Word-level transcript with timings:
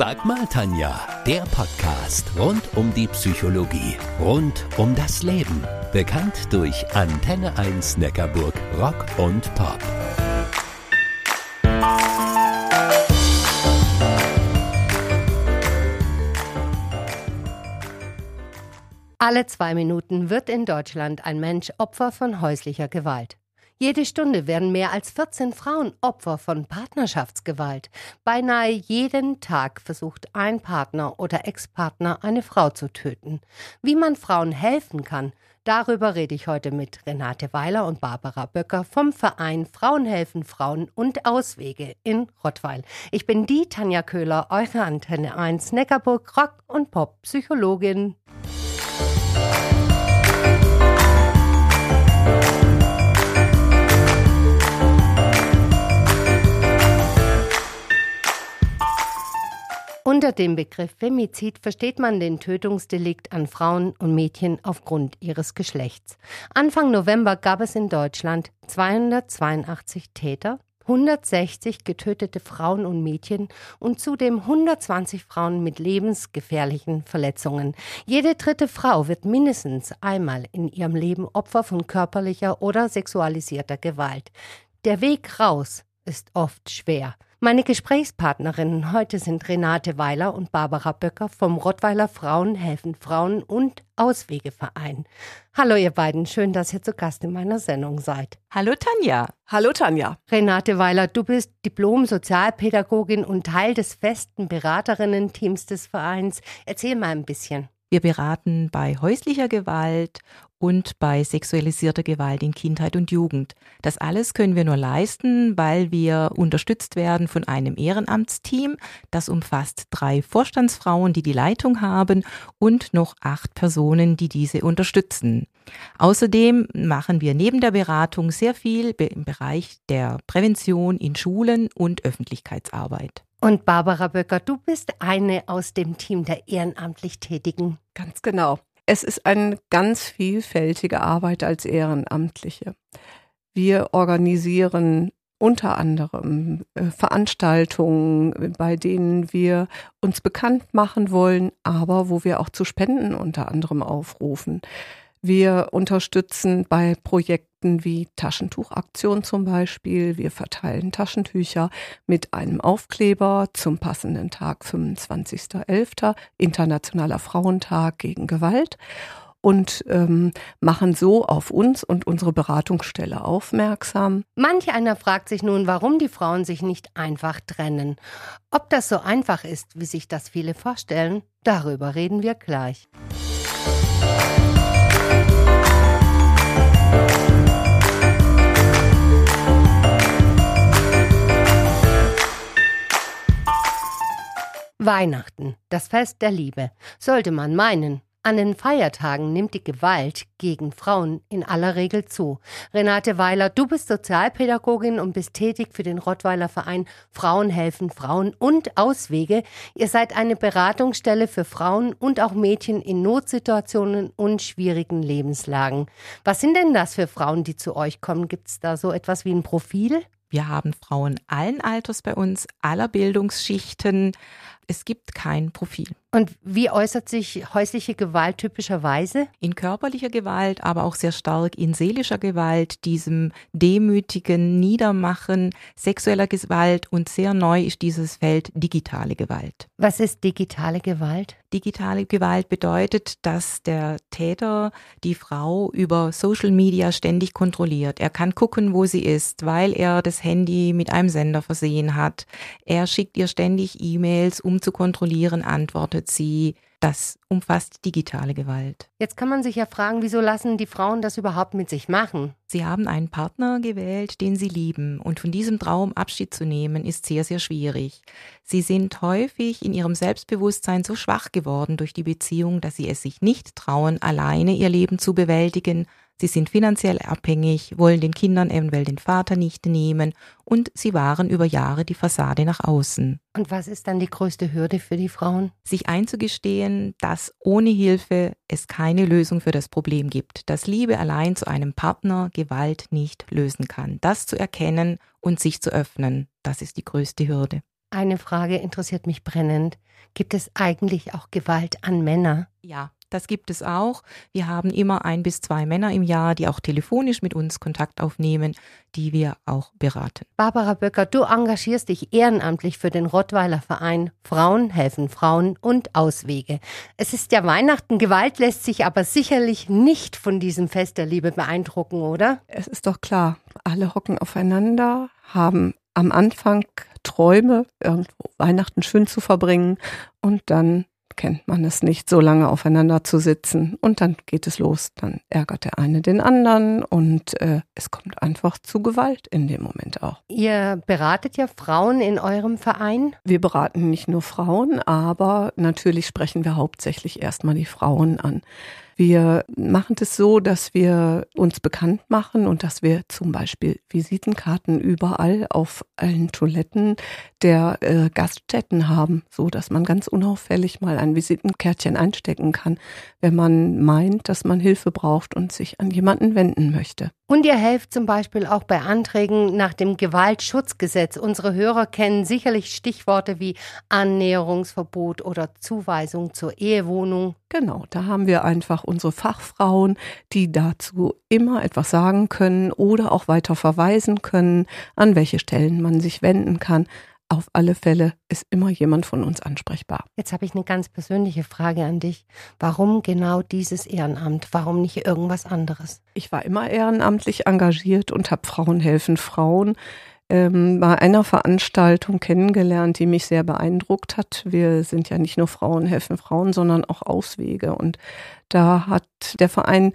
Sag 0.00 0.24
mal, 0.24 0.46
Tanja, 0.46 0.98
der 1.26 1.42
Podcast 1.54 2.24
rund 2.38 2.62
um 2.74 2.90
die 2.94 3.06
Psychologie, 3.08 3.98
rund 4.18 4.64
um 4.78 4.94
das 4.94 5.22
Leben. 5.22 5.62
Bekannt 5.92 6.50
durch 6.50 6.86
Antenne 6.94 7.58
1 7.58 7.98
Neckarburg 7.98 8.54
Rock 8.78 9.04
und 9.18 9.54
Pop. 9.56 9.78
Alle 19.18 19.44
zwei 19.44 19.74
Minuten 19.74 20.30
wird 20.30 20.48
in 20.48 20.64
Deutschland 20.64 21.26
ein 21.26 21.40
Mensch 21.40 21.70
Opfer 21.76 22.10
von 22.10 22.40
häuslicher 22.40 22.88
Gewalt. 22.88 23.36
Jede 23.82 24.04
Stunde 24.04 24.46
werden 24.46 24.72
mehr 24.72 24.92
als 24.92 25.10
14 25.10 25.54
Frauen 25.54 25.94
Opfer 26.02 26.36
von 26.36 26.66
Partnerschaftsgewalt. 26.66 27.88
Beinahe 28.24 28.68
jeden 28.72 29.40
Tag 29.40 29.80
versucht 29.80 30.34
ein 30.34 30.60
Partner 30.60 31.18
oder 31.18 31.48
Ex-Partner 31.48 32.18
eine 32.20 32.42
Frau 32.42 32.68
zu 32.68 32.92
töten. 32.92 33.40
Wie 33.80 33.96
man 33.96 34.16
Frauen 34.16 34.52
helfen 34.52 35.02
kann, 35.02 35.32
darüber 35.64 36.14
rede 36.14 36.34
ich 36.34 36.46
heute 36.46 36.72
mit 36.72 37.06
Renate 37.06 37.54
Weiler 37.54 37.86
und 37.86 38.02
Barbara 38.02 38.44
Böcker 38.44 38.84
vom 38.84 39.14
Verein 39.14 39.64
Frauen 39.64 40.04
helfen 40.04 40.44
Frauen 40.44 40.90
und 40.94 41.24
Auswege 41.24 41.96
in 42.02 42.28
Rottweil. 42.44 42.82
Ich 43.12 43.24
bin 43.24 43.46
die 43.46 43.66
Tanja 43.70 44.02
Köhler, 44.02 44.48
eure 44.50 44.82
Antenne 44.82 45.38
1 45.38 45.72
Neckarburg 45.72 46.36
Rock 46.36 46.64
und 46.66 46.90
Pop 46.90 47.22
Psychologin. 47.22 48.14
Unter 60.10 60.32
dem 60.32 60.56
Begriff 60.56 60.90
Femizid 60.98 61.60
versteht 61.60 62.00
man 62.00 62.18
den 62.18 62.40
Tötungsdelikt 62.40 63.30
an 63.30 63.46
Frauen 63.46 63.94
und 64.00 64.12
Mädchen 64.12 64.58
aufgrund 64.64 65.16
ihres 65.20 65.54
Geschlechts. 65.54 66.18
Anfang 66.52 66.90
November 66.90 67.36
gab 67.36 67.60
es 67.60 67.76
in 67.76 67.88
Deutschland 67.88 68.50
282 68.66 70.10
Täter, 70.12 70.58
160 70.88 71.84
getötete 71.84 72.40
Frauen 72.40 72.86
und 72.86 73.04
Mädchen 73.04 73.46
und 73.78 74.00
zudem 74.00 74.40
120 74.40 75.22
Frauen 75.26 75.62
mit 75.62 75.78
lebensgefährlichen 75.78 77.04
Verletzungen. 77.04 77.76
Jede 78.04 78.34
dritte 78.34 78.66
Frau 78.66 79.06
wird 79.06 79.24
mindestens 79.24 79.94
einmal 80.00 80.42
in 80.50 80.66
ihrem 80.66 80.96
Leben 80.96 81.28
Opfer 81.32 81.62
von 81.62 81.86
körperlicher 81.86 82.60
oder 82.62 82.88
sexualisierter 82.88 83.76
Gewalt. 83.76 84.32
Der 84.84 85.00
Weg 85.02 85.38
raus 85.38 85.84
ist 86.04 86.32
oft 86.34 86.68
schwer. 86.68 87.14
Meine 87.42 87.62
Gesprächspartnerinnen 87.62 88.92
heute 88.92 89.18
sind 89.18 89.48
Renate 89.48 89.96
Weiler 89.96 90.34
und 90.34 90.52
Barbara 90.52 90.92
Böcker 90.92 91.30
vom 91.30 91.56
Rottweiler 91.56 92.06
Frauen 92.06 92.54
helfen 92.54 92.94
Frauen 92.94 93.42
und 93.42 93.82
Auswegeverein. 93.96 95.06
Hallo 95.54 95.74
ihr 95.74 95.90
beiden, 95.90 96.26
schön, 96.26 96.52
dass 96.52 96.74
ihr 96.74 96.82
zu 96.82 96.92
Gast 96.92 97.24
in 97.24 97.32
meiner 97.32 97.58
Sendung 97.58 97.98
seid. 97.98 98.38
Hallo 98.50 98.74
Tanja. 98.78 99.26
Hallo 99.46 99.72
Tanja. 99.72 100.18
Renate 100.30 100.76
Weiler, 100.76 101.06
du 101.06 101.24
bist 101.24 101.50
Diplom-Sozialpädagogin 101.64 103.24
und 103.24 103.46
Teil 103.46 103.72
des 103.72 103.94
festen 103.94 104.46
Beraterinnen-Teams 104.46 105.64
des 105.64 105.86
Vereins. 105.86 106.42
Erzähl 106.66 106.94
mal 106.94 107.08
ein 107.08 107.24
bisschen. 107.24 107.70
Wir 107.88 108.00
beraten 108.00 108.68
bei 108.70 108.96
häuslicher 109.00 109.48
Gewalt 109.48 110.18
und 110.60 110.98
bei 110.98 111.24
sexualisierter 111.24 112.02
Gewalt 112.02 112.42
in 112.42 112.52
Kindheit 112.52 112.94
und 112.94 113.10
Jugend. 113.10 113.54
Das 113.82 113.98
alles 113.98 114.34
können 114.34 114.54
wir 114.54 114.64
nur 114.64 114.76
leisten, 114.76 115.56
weil 115.56 115.90
wir 115.90 116.32
unterstützt 116.36 116.96
werden 116.96 117.28
von 117.28 117.44
einem 117.44 117.76
Ehrenamtsteam. 117.76 118.76
Das 119.10 119.28
umfasst 119.28 119.86
drei 119.90 120.22
Vorstandsfrauen, 120.22 121.14
die 121.14 121.22
die 121.22 121.32
Leitung 121.32 121.80
haben 121.80 122.24
und 122.58 122.92
noch 122.92 123.16
acht 123.22 123.54
Personen, 123.54 124.16
die 124.16 124.28
diese 124.28 124.60
unterstützen. 124.60 125.46
Außerdem 125.98 126.68
machen 126.74 127.20
wir 127.20 127.34
neben 127.34 127.60
der 127.60 127.70
Beratung 127.70 128.30
sehr 128.30 128.54
viel 128.54 128.90
im 128.90 129.24
Bereich 129.24 129.78
der 129.88 130.18
Prävention 130.26 130.98
in 130.98 131.16
Schulen 131.16 131.70
und 131.74 132.04
Öffentlichkeitsarbeit. 132.04 133.24
Und 133.40 133.64
Barbara 133.64 134.08
Böcker, 134.08 134.40
du 134.40 134.58
bist 134.58 134.92
eine 134.98 135.44
aus 135.46 135.72
dem 135.72 135.96
Team 135.96 136.24
der 136.24 136.46
ehrenamtlich 136.46 137.20
Tätigen. 137.20 137.78
Ganz 137.94 138.20
genau. 138.20 138.58
Es 138.92 139.04
ist 139.04 139.24
eine 139.24 139.56
ganz 139.70 140.08
vielfältige 140.08 141.00
Arbeit 141.00 141.44
als 141.44 141.64
Ehrenamtliche. 141.64 142.74
Wir 143.54 143.90
organisieren 143.92 145.12
unter 145.38 145.78
anderem 145.78 146.64
äh, 146.74 146.86
Veranstaltungen, 146.86 148.52
bei 148.58 148.74
denen 148.74 149.32
wir 149.32 149.68
uns 150.00 150.20
bekannt 150.20 150.74
machen 150.74 151.12
wollen, 151.12 151.52
aber 151.62 152.08
wo 152.08 152.24
wir 152.24 152.40
auch 152.40 152.48
zu 152.48 152.64
Spenden 152.64 153.14
unter 153.14 153.46
anderem 153.46 153.84
aufrufen. 153.84 154.60
Wir 155.22 155.68
unterstützen 155.72 156.64
bei 156.68 156.96
Projekten 157.04 157.84
wie 157.84 158.08
Taschentuchaktion 158.16 159.22
zum 159.22 159.44
Beispiel. 159.44 160.16
Wir 160.16 160.30
verteilen 160.30 160.92
Taschentücher 160.92 161.68
mit 162.06 162.32
einem 162.32 162.60
Aufkleber 162.60 163.48
zum 163.52 163.78
passenden 163.78 164.30
Tag 164.30 164.64
25.11. 164.64 166.14
Internationaler 166.38 167.18
Frauentag 167.18 167.98
gegen 167.98 168.26
Gewalt 168.26 168.78
und 169.42 169.84
ähm, 169.88 170.32
machen 170.60 170.94
so 170.94 171.26
auf 171.26 171.50
uns 171.50 171.84
und 171.84 172.06
unsere 172.06 172.32
Beratungsstelle 172.32 173.22
aufmerksam. 173.22 174.24
Manch 174.36 174.72
einer 174.72 174.96
fragt 174.96 175.28
sich 175.28 175.42
nun, 175.42 175.66
warum 175.66 175.98
die 175.98 176.08
Frauen 176.08 176.44
sich 176.44 176.62
nicht 176.62 176.88
einfach 176.94 177.40
trennen. 177.46 177.96
Ob 178.50 178.70
das 178.70 178.88
so 178.88 179.00
einfach 179.00 179.44
ist, 179.44 179.78
wie 179.78 179.86
sich 179.86 180.08
das 180.08 180.30
viele 180.30 180.54
vorstellen, 180.54 181.22
darüber 181.42 181.94
reden 181.94 182.22
wir 182.22 182.34
gleich. 182.34 182.88
Weihnachten, 194.90 195.54
das 195.68 195.86
Fest 195.86 196.20
der 196.20 196.32
Liebe, 196.32 196.72
sollte 196.98 197.30
man 197.30 197.54
meinen. 197.54 198.00
An 198.24 198.36
den 198.36 198.56
Feiertagen 198.56 199.32
nimmt 199.32 199.54
die 199.54 199.62
Gewalt 199.62 200.24
gegen 200.38 200.72
Frauen 200.72 201.20
in 201.28 201.44
aller 201.44 201.76
Regel 201.76 202.06
zu. 202.06 202.40
Renate 202.74 203.16
Weiler, 203.16 203.50
du 203.50 203.68
bist 203.68 203.86
Sozialpädagogin 203.86 204.98
und 204.98 205.12
bist 205.12 205.34
tätig 205.34 205.68
für 205.70 205.84
den 205.84 205.98
Rottweiler 205.98 206.48
Verein 206.48 206.86
Frauen 207.12 207.50
helfen 207.50 207.90
Frauen 207.90 208.34
und 208.40 208.76
Auswege. 208.76 209.44
Ihr 209.76 209.86
seid 209.86 210.16
eine 210.16 210.34
Beratungsstelle 210.34 211.28
für 211.28 211.44
Frauen 211.44 211.92
und 211.92 212.18
auch 212.18 212.32
Mädchen 212.32 212.82
in 212.82 213.00
Notsituationen 213.00 214.10
und 214.16 214.42
schwierigen 214.42 215.04
Lebenslagen. 215.04 215.86
Was 216.24 216.40
sind 216.40 216.56
denn 216.56 216.74
das 216.74 216.96
für 216.96 217.06
Frauen, 217.06 217.44
die 217.44 217.54
zu 217.54 217.76
euch 217.76 218.00
kommen? 218.00 218.26
Gibt 218.26 218.48
es 218.48 218.58
da 218.58 218.76
so 218.76 218.90
etwas 218.90 219.24
wie 219.24 219.32
ein 219.32 219.44
Profil? 219.44 220.02
Wir 220.30 220.46
haben 220.46 220.72
Frauen 220.72 221.18
allen 221.26 221.60
Alters 221.60 222.02
bei 222.02 222.14
uns, 222.14 222.46
aller 222.62 222.86
Bildungsschichten. 222.86 224.12
Es 224.66 224.84
gibt 224.84 225.14
kein 225.14 225.50
Profil. 225.50 225.88
Und 226.12 226.32
wie 226.42 226.70
äußert 226.70 227.08
sich 227.08 227.54
häusliche 227.54 227.94
Gewalt 227.94 228.38
typischerweise? 228.38 229.28
In 229.38 229.54
körperlicher 229.54 230.10
Gewalt, 230.10 230.64
aber 230.64 230.82
auch 230.82 230.96
sehr 230.96 231.12
stark 231.12 231.56
in 231.56 231.72
seelischer 231.72 232.18
Gewalt, 232.18 232.84
diesem 232.84 233.30
demütigen 233.52 234.58
Niedermachen, 234.58 235.50
sexueller 235.76 236.26
Gewalt 236.26 236.90
und 236.90 237.08
sehr 237.08 237.32
neu 237.32 237.62
ist 237.62 237.82
dieses 237.82 238.16
Feld 238.16 238.50
digitale 238.54 239.14
Gewalt. 239.14 239.68
Was 239.76 240.00
ist 240.00 240.24
digitale 240.24 240.80
Gewalt? 240.80 241.36
Digitale 241.52 242.06
Gewalt 242.06 242.48
bedeutet, 242.48 243.24
dass 243.24 243.62
der 243.62 243.96
Täter 244.10 244.72
die 245.02 245.14
Frau 245.14 245.70
über 245.72 246.12
Social 246.12 246.50
Media 246.50 246.92
ständig 246.92 247.34
kontrolliert. 247.34 248.00
Er 248.00 248.10
kann 248.10 248.34
gucken, 248.34 248.72
wo 248.72 248.84
sie 248.84 249.04
ist, 249.04 249.44
weil 249.44 249.72
er 249.72 250.02
das 250.02 250.22
Handy 250.22 250.72
mit 250.72 250.92
einem 250.92 251.08
Sender 251.08 251.42
versehen 251.42 251.96
hat. 251.96 252.26
Er 252.64 252.86
schickt 252.86 253.16
ihr 253.16 253.26
ständig 253.26 253.80
E-Mails, 253.80 254.40
um 254.40 254.59
zu 254.60 254.72
kontrollieren, 254.72 255.42
antwortet 255.42 256.10
sie, 256.10 256.54
das 256.80 257.18
umfasst 257.28 257.84
digitale 257.84 258.32
Gewalt. 258.32 258.88
Jetzt 258.98 259.16
kann 259.16 259.28
man 259.28 259.42
sich 259.42 259.54
ja 259.54 259.66
fragen, 259.66 260.00
wieso 260.02 260.20
lassen 260.20 260.56
die 260.56 260.66
Frauen 260.66 261.02
das 261.02 261.18
überhaupt 261.18 261.52
mit 261.52 261.68
sich 261.68 261.88
machen? 261.88 262.34
Sie 262.46 262.64
haben 262.64 262.88
einen 262.88 263.10
Partner 263.10 263.60
gewählt, 263.60 264.20
den 264.22 264.34
sie 264.34 264.48
lieben, 264.48 264.98
und 264.98 265.20
von 265.20 265.30
diesem 265.30 265.58
Traum 265.58 265.92
Abschied 265.92 266.32
zu 266.32 266.46
nehmen, 266.46 266.86
ist 266.86 267.04
sehr, 267.04 267.22
sehr 267.22 267.38
schwierig. 267.38 268.00
Sie 268.42 268.62
sind 268.62 269.02
häufig 269.02 269.62
in 269.62 269.74
ihrem 269.74 269.94
Selbstbewusstsein 269.94 270.82
so 270.82 270.96
schwach 270.96 271.32
geworden 271.32 271.76
durch 271.76 271.92
die 271.92 272.02
Beziehung, 272.02 272.62
dass 272.62 272.76
sie 272.76 272.88
es 272.88 273.02
sich 273.02 273.20
nicht 273.20 273.54
trauen, 273.56 274.00
alleine 274.00 274.52
ihr 274.52 274.70
Leben 274.70 274.98
zu 274.98 275.14
bewältigen, 275.14 275.86
Sie 276.20 276.26
sind 276.26 276.50
finanziell 276.50 276.98
abhängig, 276.98 277.78
wollen 277.78 277.98
den 277.98 278.12
Kindern 278.12 278.50
eventuell 278.50 278.84
den 278.84 278.98
Vater 278.98 279.36
nicht 279.36 279.64
nehmen 279.64 280.12
und 280.44 280.70
sie 280.74 280.92
waren 280.92 281.30
über 281.30 281.46
Jahre 281.46 281.86
die 281.86 281.94
Fassade 281.94 282.44
nach 282.44 282.60
außen. 282.60 283.20
Und 283.34 283.50
was 283.50 283.68
ist 283.68 283.86
dann 283.86 284.00
die 284.00 284.10
größte 284.10 284.52
Hürde 284.52 284.80
für 284.80 284.98
die 284.98 285.08
Frauen? 285.08 285.50
Sich 285.64 285.88
einzugestehen, 285.88 286.94
dass 287.00 287.32
ohne 287.38 287.70
Hilfe 287.70 288.34
es 288.48 288.66
keine 288.66 289.06
Lösung 289.06 289.40
für 289.40 289.50
das 289.50 289.70
Problem 289.70 290.10
gibt, 290.10 290.50
dass 290.50 290.66
Liebe 290.66 290.98
allein 290.98 291.36
zu 291.36 291.46
einem 291.46 291.72
Partner 291.72 292.28
Gewalt 292.34 292.88
nicht 292.90 293.24
lösen 293.30 293.66
kann. 293.66 293.96
Das 294.02 294.26
zu 294.26 294.38
erkennen 294.38 294.98
und 295.20 295.40
sich 295.40 295.62
zu 295.62 295.70
öffnen, 295.70 296.28
das 296.42 296.60
ist 296.60 296.76
die 296.76 296.84
größte 296.84 297.28
Hürde. 297.28 297.62
Eine 297.88 298.18
Frage 298.18 298.56
interessiert 298.56 299.06
mich 299.06 299.24
brennend. 299.24 299.78
Gibt 300.12 300.34
es 300.34 300.50
eigentlich 300.52 301.14
auch 301.14 301.30
Gewalt 301.30 301.82
an 301.82 302.04
Männer? 302.04 302.48
Ja, 302.60 302.92
das 303.10 303.26
gibt 303.26 303.50
es 303.50 303.62
auch. 303.62 304.02
Wir 304.32 304.46
haben 304.46 304.70
immer 304.70 305.04
ein 305.04 305.22
bis 305.22 305.40
zwei 305.40 305.66
Männer 305.66 305.92
im 305.92 306.02
Jahr, 306.02 306.34
die 306.34 306.48
auch 306.48 306.60
telefonisch 306.60 307.22
mit 307.22 307.34
uns 307.34 307.60
Kontakt 307.60 308.00
aufnehmen, 308.00 308.54
die 308.94 309.12
wir 309.12 309.36
auch 309.46 309.72
beraten. 309.78 310.24
Barbara 310.36 310.74
Böcker, 310.74 311.06
du 311.06 311.22
engagierst 311.22 311.88
dich 311.88 312.12
ehrenamtlich 312.12 312.78
für 312.78 312.90
den 312.90 313.06
Rottweiler 313.06 313.60
Verein 313.60 314.10
Frauen 314.24 314.70
helfen 314.70 315.08
Frauen 315.08 315.56
und 315.60 315.94
Auswege. 315.94 316.60
Es 316.96 317.12
ist 317.12 317.32
ja 317.32 317.44
Weihnachten, 317.44 317.98
Gewalt 317.98 318.38
lässt 318.38 318.64
sich 318.64 318.84
aber 318.84 319.04
sicherlich 319.04 319.68
nicht 319.68 320.16
von 320.16 320.40
diesem 320.40 320.68
Fest 320.68 320.98
der 320.98 321.06
Liebe 321.06 321.32
beeindrucken, 321.32 322.02
oder? 322.02 322.40
Es 322.46 322.66
ist 322.66 322.86
doch 322.86 323.00
klar, 323.00 323.36
alle 323.64 323.94
hocken 323.94 324.18
aufeinander, 324.18 325.10
haben 325.32 325.74
am 325.94 326.12
Anfang 326.12 326.64
Träume, 327.02 327.66
irgendwo 327.82 328.30
Weihnachten 328.38 328.82
schön 328.82 329.06
zu 329.06 329.20
verbringen 329.20 329.78
und 330.20 330.42
dann 330.46 330.84
kennt 331.16 331.46
man 331.46 331.64
es 331.64 331.82
nicht, 331.82 332.08
so 332.08 332.20
lange 332.20 332.48
aufeinander 332.48 333.04
zu 333.04 333.18
sitzen. 333.18 333.76
Und 333.80 334.00
dann 334.00 334.16
geht 334.26 334.46
es 334.46 334.58
los. 334.58 334.92
Dann 334.94 335.20
ärgert 335.28 335.64
der 335.64 335.78
eine 335.78 336.00
den 336.00 336.20
anderen 336.20 336.82
und 336.82 337.40
äh, 337.40 337.60
es 337.74 337.90
kommt 337.90 338.22
einfach 338.22 338.58
zu 338.58 338.82
Gewalt 338.82 339.26
in 339.28 339.48
dem 339.48 339.62
Moment 339.62 340.02
auch. 340.02 340.20
Ihr 340.28 340.82
beratet 340.86 341.36
ja 341.36 341.46
Frauen 341.46 342.00
in 342.00 342.18
eurem 342.18 342.58
Verein? 342.58 343.14
Wir 343.24 343.40
beraten 343.40 343.90
nicht 343.90 344.08
nur 344.08 344.22
Frauen, 344.22 344.80
aber 344.80 345.52
natürlich 345.56 346.06
sprechen 346.06 346.44
wir 346.44 346.56
hauptsächlich 346.56 347.22
erstmal 347.22 347.54
die 347.54 347.66
Frauen 347.66 348.20
an. 348.20 348.42
Wir 349.00 349.46
machen 349.56 349.96
es 349.98 350.14
so, 350.14 350.40
dass 350.40 350.74
wir 350.74 351.26
uns 351.34 351.58
bekannt 351.58 352.02
machen 352.08 352.46
und 352.46 352.62
dass 352.62 352.82
wir 352.82 353.00
zum 353.08 353.32
Beispiel 353.32 353.80
Visitenkarten 353.88 354.78
überall 354.78 355.46
auf 355.48 355.86
allen 355.96 356.32
Toiletten 356.32 356.96
der 357.40 357.78
äh, 357.80 358.10
Gaststätten 358.12 358.90
haben, 358.90 359.22
so 359.30 359.48
dass 359.48 359.70
man 359.70 359.84
ganz 359.84 360.06
unauffällig 360.06 360.82
mal 360.82 360.98
ein 360.98 361.14
Visitenkärtchen 361.14 361.96
einstecken 361.96 362.52
kann, 362.52 362.78
wenn 363.22 363.34
man 363.34 363.80
meint, 363.80 364.28
dass 364.28 364.44
man 364.44 364.60
Hilfe 364.60 364.90
braucht 364.90 365.34
und 365.34 365.50
sich 365.50 365.80
an 365.80 365.90
jemanden 365.90 366.34
wenden 366.34 366.70
möchte. 366.70 367.10
Und 367.30 367.46
ihr 367.46 367.56
helft 367.56 367.94
zum 367.94 368.06
Beispiel 368.06 368.44
auch 368.44 368.64
bei 368.64 368.80
Anträgen 368.80 369.56
nach 369.56 369.72
dem 369.72 369.96
Gewaltschutzgesetz. 369.96 371.16
Unsere 371.16 371.54
Hörer 371.54 371.86
kennen 371.86 372.24
sicherlich 372.24 372.74
Stichworte 372.74 373.38
wie 373.38 373.54
Annäherungsverbot 373.88 375.24
oder 375.24 375.54
Zuweisung 375.60 376.34
zur 376.34 376.58
Ehewohnung. 376.58 377.36
Genau, 377.48 377.84
da 377.90 378.06
haben 378.06 378.26
wir 378.26 378.44
einfach 378.44 378.82
unsere 378.90 379.12
Fachfrauen, 379.12 379.96
die 380.32 380.52
dazu 380.52 381.14
immer 381.28 381.64
etwas 381.64 381.90
sagen 381.90 382.28
können 382.28 382.72
oder 382.72 383.12
auch 383.12 383.28
weiter 383.28 383.56
verweisen 383.56 384.20
können, 384.20 384.66
an 384.96 385.14
welche 385.14 385.38
Stellen 385.38 385.80
man 385.80 386.00
sich 386.00 386.20
wenden 386.20 386.58
kann. 386.58 386.86
Auf 387.32 387.46
alle 387.52 387.76
Fälle 387.76 388.14
ist 388.28 388.44
immer 388.50 388.70
jemand 388.70 389.06
von 389.06 389.22
uns 389.22 389.40
ansprechbar. 389.40 390.04
Jetzt 390.16 390.32
habe 390.32 390.44
ich 390.44 390.54
eine 390.56 390.64
ganz 390.64 390.88
persönliche 390.88 391.44
Frage 391.44 391.84
an 391.84 392.00
dich. 392.00 392.26
Warum 392.58 393.02
genau 393.02 393.40
dieses 393.40 393.86
Ehrenamt? 393.86 394.48
Warum 394.50 394.82
nicht 394.82 395.06
irgendwas 395.06 395.46
anderes? 395.46 396.02
Ich 396.14 396.32
war 396.32 396.44
immer 396.44 396.68
ehrenamtlich 396.68 397.46
engagiert 397.46 398.10
und 398.10 398.32
habe 398.32 398.48
Frauen 398.48 398.80
helfen 398.80 399.16
Frauen 399.16 399.76
ähm, 400.30 400.80
bei 400.80 400.96
einer 400.98 401.24
Veranstaltung 401.24 402.20
kennengelernt, 402.20 402.98
die 402.98 403.06
mich 403.06 403.26
sehr 403.26 403.42
beeindruckt 403.42 404.16
hat. 404.16 404.42
Wir 404.46 404.84
sind 404.84 405.10
ja 405.10 405.18
nicht 405.18 405.36
nur 405.36 405.48
Frauen 405.48 405.86
helfen 405.86 406.16
Frauen, 406.16 406.52
sondern 406.52 406.84
auch 406.84 407.02
Auswege. 407.02 407.74
Und 407.74 407.98
da 408.48 408.86
hat 408.86 409.04
der 409.38 409.48
Verein 409.48 409.92